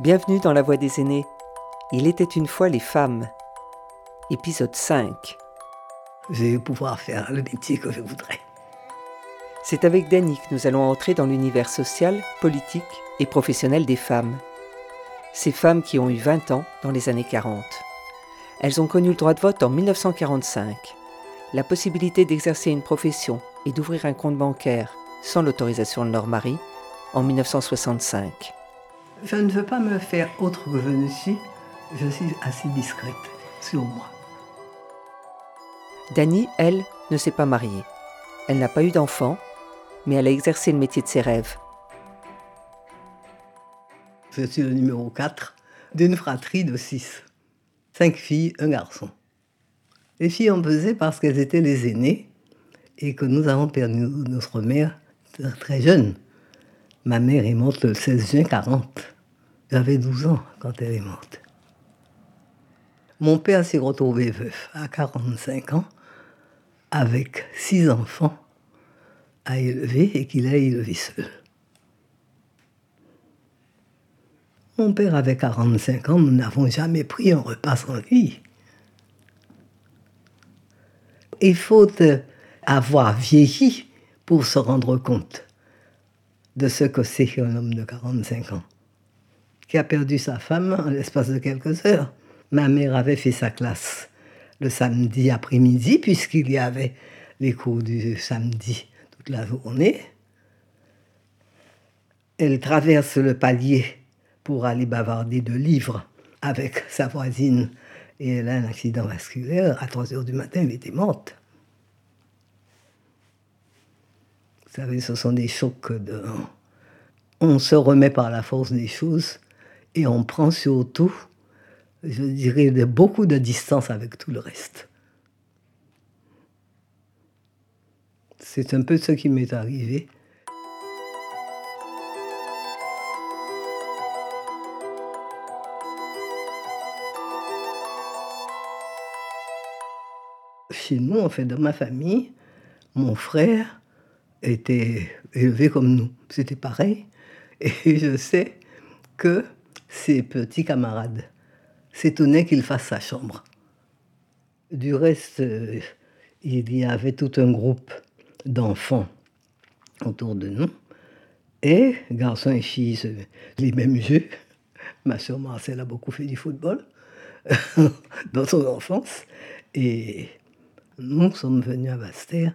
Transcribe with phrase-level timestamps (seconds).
[0.00, 1.24] Bienvenue dans La Voix des aînés.
[1.92, 3.28] Il était une fois les femmes.
[4.28, 5.38] Épisode 5.
[6.30, 8.40] Je vais pouvoir faire le métier que je voudrais.
[9.62, 12.82] C'est avec Dany que nous allons entrer dans l'univers social, politique
[13.20, 14.36] et professionnel des femmes.
[15.32, 17.64] Ces femmes qui ont eu 20 ans dans les années 40.
[18.62, 20.76] Elles ont connu le droit de vote en 1945,
[21.52, 24.92] la possibilité d'exercer une profession et d'ouvrir un compte bancaire
[25.22, 26.58] sans l'autorisation de leur mari
[27.12, 28.54] en 1965.
[29.22, 31.36] Je ne veux pas me faire autre que je ne suis.
[31.96, 33.14] Je suis assez discrète
[33.60, 34.10] sur moi.
[36.14, 37.84] Dany, elle, ne s'est pas mariée.
[38.48, 39.38] Elle n'a pas eu d'enfant,
[40.06, 41.56] mais elle a exercé le métier de ses rêves.
[44.32, 45.54] Je suis le numéro 4
[45.94, 47.22] d'une fratrie de 6.
[47.92, 49.08] Cinq filles, un garçon.
[50.18, 52.28] Les filles ont pesé parce qu'elles étaient les aînées
[52.98, 54.98] et que nous avons perdu notre mère
[55.60, 56.14] très jeune.
[57.06, 59.14] Ma mère est morte le 16 juin 40.
[59.70, 61.38] J'avais 12 ans quand elle est morte.
[63.20, 65.84] Mon père s'est retrouvé veuf à 45 ans
[66.90, 68.38] avec six enfants
[69.44, 71.28] à élever et qu'il a élevé seul.
[74.78, 78.40] Mon père avait 45 ans, nous n'avons jamais pris un repas sans lui.
[81.42, 81.90] Il faut
[82.62, 83.88] avoir vieilli
[84.24, 85.44] pour se rendre compte
[86.56, 88.62] de ce que c'est qu'un homme de 45 ans
[89.68, 92.12] qui a perdu sa femme en l'espace de quelques heures.
[92.50, 94.08] Ma mère avait fait sa classe
[94.60, 96.94] le samedi après-midi, puisqu'il y avait
[97.40, 100.00] les cours du samedi toute la journée.
[102.38, 103.84] Elle traverse le palier
[104.42, 106.08] pour aller bavarder de livres
[106.42, 107.70] avec sa voisine
[108.20, 109.82] et elle a un accident vasculaire.
[109.82, 111.36] À 3 heures du matin, elle était morte.
[114.74, 116.24] Vous savez, ce sont des chocs de...
[117.40, 119.38] On se remet par la force des choses
[119.94, 121.14] et on prend surtout,
[122.02, 124.88] je dirais, beaucoup de distance avec tout le reste.
[128.40, 130.08] C'est un peu ce qui m'est arrivé.
[140.72, 142.32] Chez nous, en fait, dans ma famille,
[142.96, 143.80] mon frère
[144.44, 146.10] était élevé comme nous.
[146.28, 147.06] C'était pareil.
[147.60, 148.58] Et je sais
[149.16, 149.44] que
[149.88, 151.24] ses petits camarades
[151.92, 153.44] s'étonnaient qu'il fasse sa chambre.
[154.70, 155.80] Du reste, euh,
[156.42, 157.92] il y avait tout un groupe
[158.44, 159.08] d'enfants
[160.04, 160.70] autour de nous.
[161.62, 163.26] Et garçons et filles,
[163.58, 164.28] les mêmes jeux.
[165.04, 166.84] Ma soeur Marcel a beaucoup fait du football
[168.32, 169.22] dans son enfance.
[169.74, 170.28] Et
[170.98, 172.54] nous sommes venus à Bastère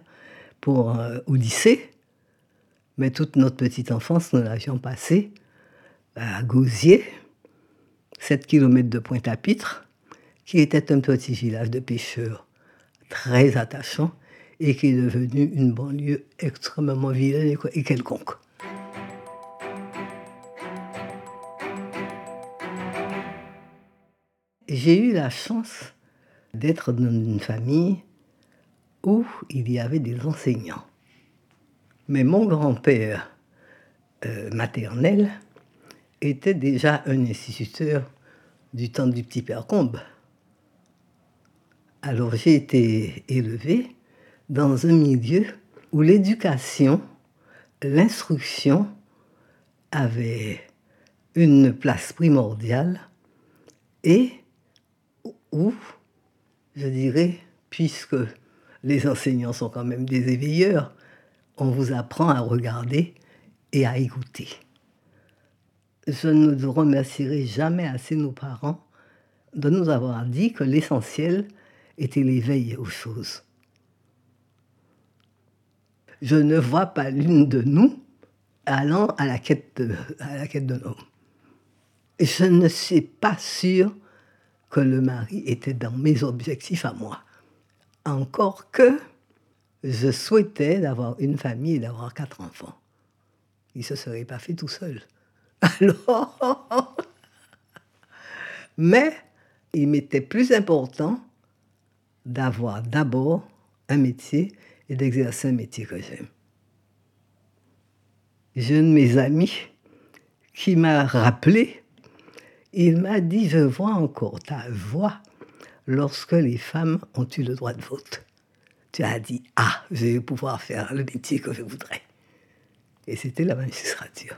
[0.60, 1.90] pour, euh, au lycée.
[2.98, 5.30] Mais toute notre petite enfance, nous l'avions passée
[6.16, 7.04] à Gauzier,
[8.18, 9.86] 7 km de Pointe-à-Pitre,
[10.44, 12.46] qui était un petit village de pêcheurs
[13.08, 14.12] très attachant
[14.58, 18.30] et qui est devenu une banlieue extrêmement vilaine et quelconque.
[24.68, 25.94] J'ai eu la chance
[26.54, 27.98] d'être dans une famille
[29.04, 30.84] où il y avait des enseignants.
[32.08, 33.30] Mais mon grand-père
[34.26, 35.30] euh, maternel
[36.20, 38.10] était déjà un instituteur
[38.74, 40.00] du temps du petit père Combe.
[42.02, 43.94] Alors j'ai été élevé
[44.48, 45.46] dans un milieu
[45.92, 47.00] où l'éducation,
[47.82, 48.88] l'instruction
[49.92, 50.60] avaient
[51.34, 53.00] une place primordiale
[54.04, 54.32] et
[55.52, 55.74] où,
[56.76, 57.38] je dirais,
[57.70, 58.16] puisque
[58.82, 60.94] les enseignants sont quand même des éveilleurs,
[61.56, 63.14] on vous apprend à regarder
[63.72, 64.48] et à écouter
[66.06, 68.86] je ne remercierai jamais assez nos parents
[69.54, 71.48] de nous avoir dit que l'essentiel
[71.98, 73.42] était l'éveil aux choses.
[76.22, 78.02] Je ne vois pas l'une de nous
[78.66, 80.96] allant à la quête de, à.
[82.20, 83.94] Je ne suis pas sûre
[84.68, 87.20] que le mari était dans mes objectifs à moi.
[88.04, 88.98] Encore que
[89.84, 92.78] je souhaitais d'avoir une famille et d'avoir quatre enfants.
[93.74, 95.02] Il ne se serait pas fait tout seul.
[95.60, 96.96] Alors,
[98.76, 99.12] mais
[99.72, 101.20] il m'était plus important
[102.26, 103.46] d'avoir d'abord
[103.88, 104.52] un métier
[104.88, 106.26] et d'exercer un métier que j'aime.
[108.56, 109.68] J'ai un de mes amis
[110.52, 111.82] qui m'a rappelé,
[112.72, 115.20] il m'a dit, je vois encore ta voix
[115.86, 118.24] lorsque les femmes ont eu le droit de vote.
[118.92, 122.02] Tu as dit, ah, je vais pouvoir faire le métier que je voudrais.
[123.06, 124.36] Et c'était la magistrature.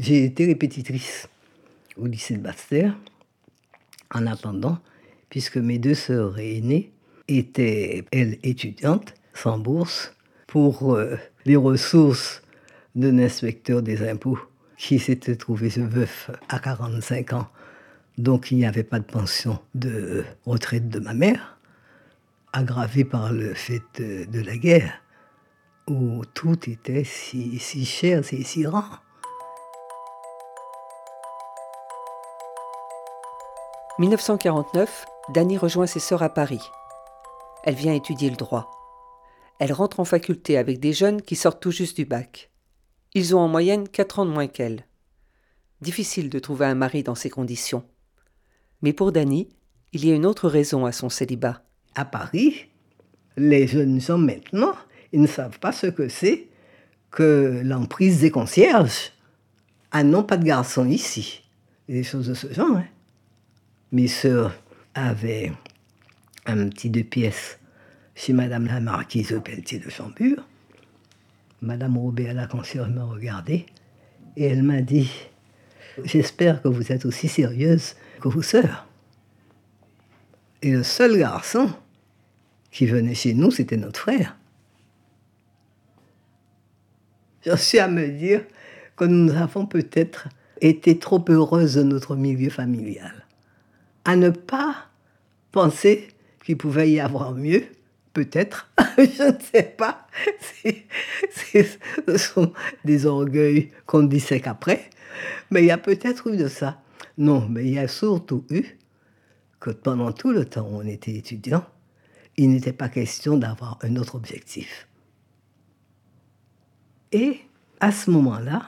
[0.00, 1.28] J'ai été répétitrice
[1.96, 2.96] au lycée de Bastère
[4.12, 4.78] en attendant,
[5.28, 6.90] puisque mes deux sœurs aînées
[7.28, 10.16] étaient, elles, étudiantes, sans bourse,
[10.46, 12.42] pour euh, les ressources
[12.94, 14.38] d'un inspecteur des impôts
[14.76, 17.48] qui s'était trouvé veuf à 45 ans.
[18.18, 21.58] Donc il n'y avait pas de pension de retraite de ma mère,
[22.52, 24.92] aggravé par le fait de, la guerre,
[25.86, 29.04] où tout était si, si cher, si, si rare.
[34.00, 35.04] 1949,
[35.34, 36.62] Dany rejoint ses sœurs à Paris.
[37.64, 38.70] Elle vient étudier le droit.
[39.58, 42.50] Elle rentre en faculté avec des jeunes qui sortent tout juste du bac.
[43.12, 44.86] Ils ont en moyenne quatre ans de moins qu'elle.
[45.82, 47.84] Difficile de trouver un mari dans ces conditions.
[48.80, 49.50] Mais pour Dany,
[49.92, 51.62] il y a une autre raison à son célibat.
[51.94, 52.70] À Paris,
[53.36, 54.72] les jeunes gens maintenant,
[55.12, 56.48] ils ne savent pas ce que c'est
[57.10, 59.12] que l'emprise des concierges.
[59.90, 61.42] Ah non, pas de garçon ici.
[61.86, 62.78] Des choses de ce genre.
[62.78, 62.86] Hein.
[63.92, 64.54] Mes sœurs
[64.94, 65.50] avaient
[66.46, 67.58] un petit deux pièces
[68.14, 70.46] chez Madame la Marquise Pelletier de Chambure.
[71.60, 73.66] Madame Robert, la concierge, m'a regardé
[74.36, 75.10] et elle m'a dit
[76.04, 78.86] J'espère que vous êtes aussi sérieuse que vos sœurs.
[80.62, 81.68] Et le seul garçon
[82.70, 84.36] qui venait chez nous, c'était notre frère.
[87.44, 88.44] J'en suis à me dire
[88.94, 90.28] que nous avons peut-être
[90.60, 93.26] été trop heureuses de notre milieu familial
[94.04, 94.76] à ne pas
[95.52, 96.08] penser
[96.44, 97.64] qu'il pouvait y avoir mieux,
[98.12, 100.06] peut-être, je ne sais pas.
[100.64, 102.52] ce sont
[102.84, 104.90] des orgueils qu'on dissèque après,
[105.50, 106.80] mais il y a peut-être eu de ça.
[107.18, 108.64] Non, mais il y a surtout eu
[109.58, 111.64] que pendant tout le temps où on était étudiant,
[112.36, 114.88] il n'était pas question d'avoir un autre objectif.
[117.12, 117.40] Et
[117.80, 118.62] à ce moment-là,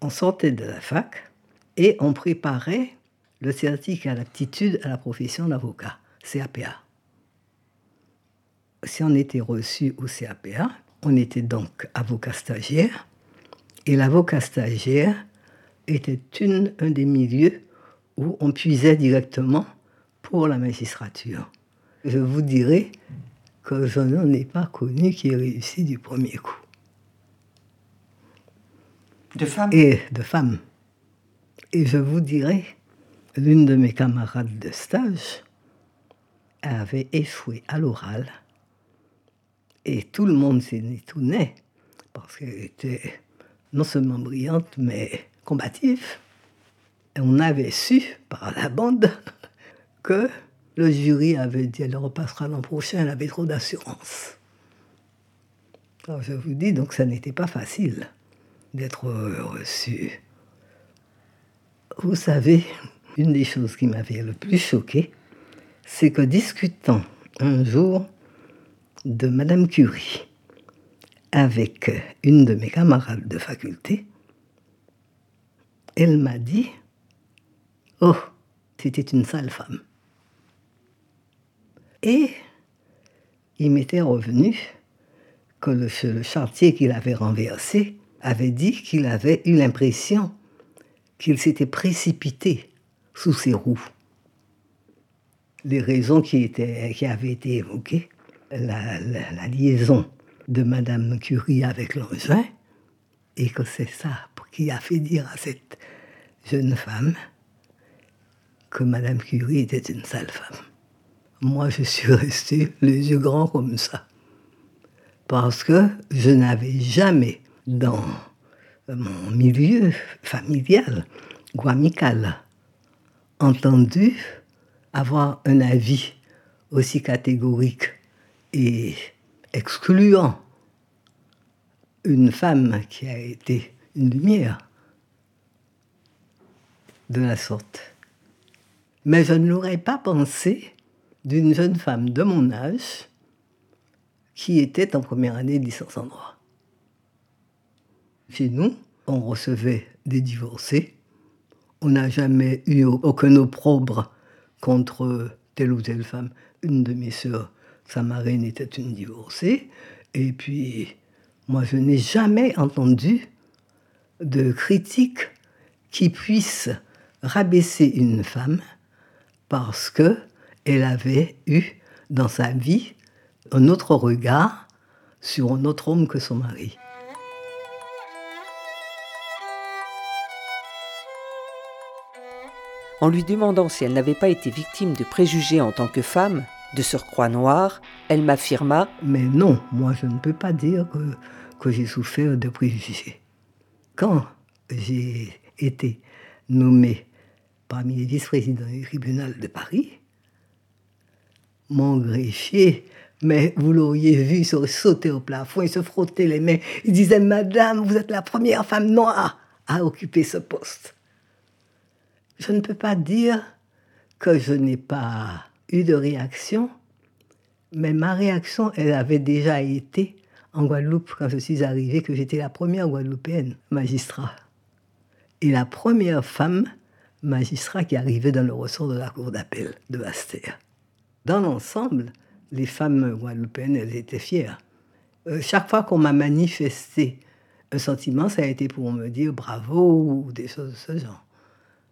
[0.00, 1.30] on sortait de la fac
[1.76, 2.96] et on préparait
[3.44, 6.80] le certificat d'aptitude à la profession d'avocat, CAPA.
[8.84, 10.70] Si on était reçu au CAPA,
[11.02, 13.06] on était donc avocat stagiaire,
[13.86, 15.14] et l'avocat stagiaire
[15.86, 17.62] était une, un des milieux
[18.16, 19.66] où on puisait directement
[20.22, 21.50] pour la magistrature.
[22.04, 22.92] Je vous dirais
[23.62, 26.56] que je n'en ai pas connu qui ait réussi du premier coup.
[29.36, 30.58] De femmes Et de femmes.
[31.72, 32.64] Et je vous dirais
[33.36, 35.42] l'une de mes camarades de stage
[36.62, 38.30] avait échoué à l'oral
[39.84, 41.54] et tout le monde s'est étonné
[42.12, 43.20] parce qu'elle était
[43.72, 46.04] non seulement brillante mais combative.
[47.18, 49.10] On avait su par la bande
[50.02, 50.28] que
[50.76, 54.38] le jury avait dit elle repassera l'an prochain, elle avait trop d'assurance.
[56.06, 58.08] Je vous dis donc ça n'était pas facile
[58.74, 60.20] d'être reçu.
[61.98, 62.64] Vous savez,
[63.16, 65.10] une des choses qui m'avait le plus choqué,
[65.86, 67.02] c'est que discutant
[67.40, 68.06] un jour
[69.04, 70.26] de Madame Curie
[71.32, 71.90] avec
[72.22, 74.06] une de mes camarades de faculté,
[75.96, 76.70] elle m'a dit
[78.00, 78.16] Oh,
[78.78, 79.80] c'était une sale femme.
[82.02, 82.30] Et
[83.58, 84.58] il m'était revenu
[85.60, 90.32] que le, le chartier qu'il avait renversé avait dit qu'il avait eu l'impression
[91.18, 92.73] qu'il s'était précipité
[93.14, 93.88] sous ses roues.
[95.64, 98.08] Les raisons qui, étaient, qui avaient été évoquées,
[98.50, 100.08] la, liaison
[100.48, 102.44] de Madame Curie avec l'engin,
[103.36, 105.78] et que c'est ça qui a fait dire à cette
[106.48, 107.14] jeune femme
[108.70, 110.58] que Madame Curie était une sale femme.
[111.40, 114.06] Moi, je suis resté les yeux grands comme ça.
[115.26, 118.04] Parce que je n'avais jamais, dans
[118.88, 119.92] mon milieu
[120.22, 121.04] familial
[121.54, 122.36] ou amical,
[123.44, 124.16] entendu
[124.92, 126.14] avoir un avis
[126.70, 127.90] aussi catégorique
[128.52, 128.94] et
[129.52, 130.38] excluant
[132.04, 134.58] une femme qui a été une lumière
[137.10, 137.80] de la sorte.
[139.04, 140.72] Mais je ne l'aurais pas pensé
[141.24, 143.08] d'une jeune femme de mon âge
[144.34, 146.36] qui était en première année de licence en droit.
[148.30, 148.74] Chez nous,
[149.06, 150.93] on recevait des divorcés
[151.84, 154.10] on n'a jamais eu aucun opprobre
[154.62, 156.30] contre telle ou telle femme.
[156.62, 157.52] Une de mes sœurs,
[157.86, 159.68] sa marraine était une divorcée.
[160.14, 160.96] Et puis,
[161.46, 163.28] moi, je n'ai jamais entendu
[164.20, 165.28] de critique
[165.90, 166.70] qui puisse
[167.22, 168.62] rabaisser une femme
[169.50, 170.16] parce que
[170.64, 171.64] elle avait eu
[172.08, 172.94] dans sa vie
[173.52, 174.68] un autre regard
[175.20, 176.78] sur un autre homme que son mari.
[183.00, 186.44] En lui demandant si elle n'avait pas été victime de préjugés en tant que femme,
[186.76, 190.86] de surcroît noire, elle m'affirma Mais non, moi je ne peux pas dire
[191.60, 193.20] que, j'ai souffert de préjugés.
[193.96, 194.26] Quand
[194.70, 196.00] j'ai été
[196.48, 197.06] nommé
[197.68, 199.92] parmi les vice-présidents du tribunal de Paris,
[201.70, 202.86] mon greffier,
[203.22, 206.58] mais vous l'auriez vu sauter au plafond et se frotter les mains.
[206.84, 210.94] Il disait Madame, vous êtes la première femme noire à occuper ce poste.
[212.46, 213.42] Je ne peux pas dire
[214.18, 216.68] que je n'ai pas eu de réaction,
[217.74, 220.16] mais ma réaction, elle avait déjà été
[220.52, 224.32] en Guadeloupe quand je suis arrivée, que j'étais la première Guadeloupéenne magistrat.
[225.40, 226.66] Et la première femme
[227.22, 230.58] magistrat qui arrivait dans le ressort de la cour d'appel de Bastia.
[231.24, 232.12] Dans l'ensemble,
[232.52, 234.58] les femmes guadeloupéennes, elles étaient fières.
[235.26, 237.20] Euh, chaque fois qu'on m'a manifesté
[237.72, 241.23] un sentiment, ça a été pour me dire bravo ou des choses de ce genre.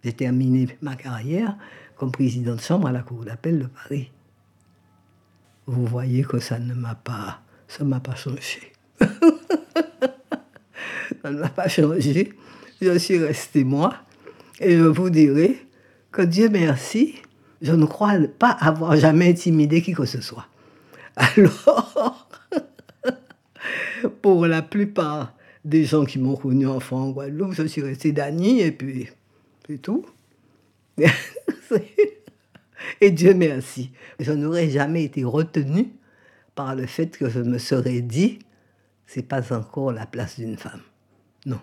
[0.04, 1.56] J'ai terminé ma carrière
[1.96, 4.10] comme président de chambre à la Cour d'appel de Paris.
[5.66, 8.72] Vous voyez que ça ne m'a pas, ça m'a pas changé.
[11.22, 12.32] ça ne m'a pas changé.
[12.80, 13.94] Je suis resté moi.
[14.58, 15.66] Et je vous dirai
[16.10, 17.14] que Dieu merci,
[17.60, 20.46] je ne crois pas avoir jamais intimidé qui que ce soit.
[21.16, 22.28] Alors,
[24.20, 28.60] pour la plupart des gens qui m'ont connu enfant en Guadeloupe, je suis resté Dany
[28.60, 29.08] et puis
[29.80, 30.06] tout.
[33.00, 33.92] Et Dieu merci.
[34.18, 35.92] Je n'aurais jamais été retenue
[36.54, 38.40] par le fait que je me serais dit,
[39.06, 40.82] c'est pas encore la place d'une femme.
[41.46, 41.60] Non.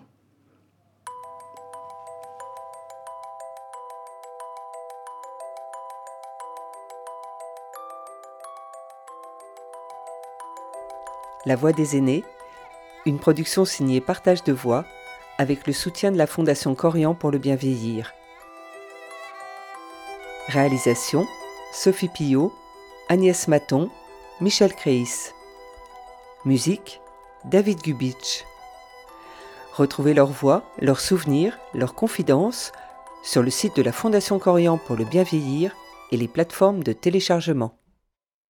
[11.46, 12.24] La Voix des aînés,
[13.06, 14.84] une production signée Partage de Voix
[15.40, 18.12] avec le soutien de la Fondation Corian pour le bien vieillir.
[20.48, 21.26] Réalisation
[21.72, 22.52] Sophie Pillot,
[23.08, 23.88] Agnès Maton,
[24.42, 25.32] Michel Créis.
[26.44, 27.00] Musique
[27.46, 28.44] David Gubitsch.
[29.72, 32.72] Retrouvez leurs voix, leurs souvenirs, leurs confidences
[33.22, 35.74] sur le site de la Fondation Corian pour le bien vieillir
[36.10, 37.79] et les plateformes de téléchargement.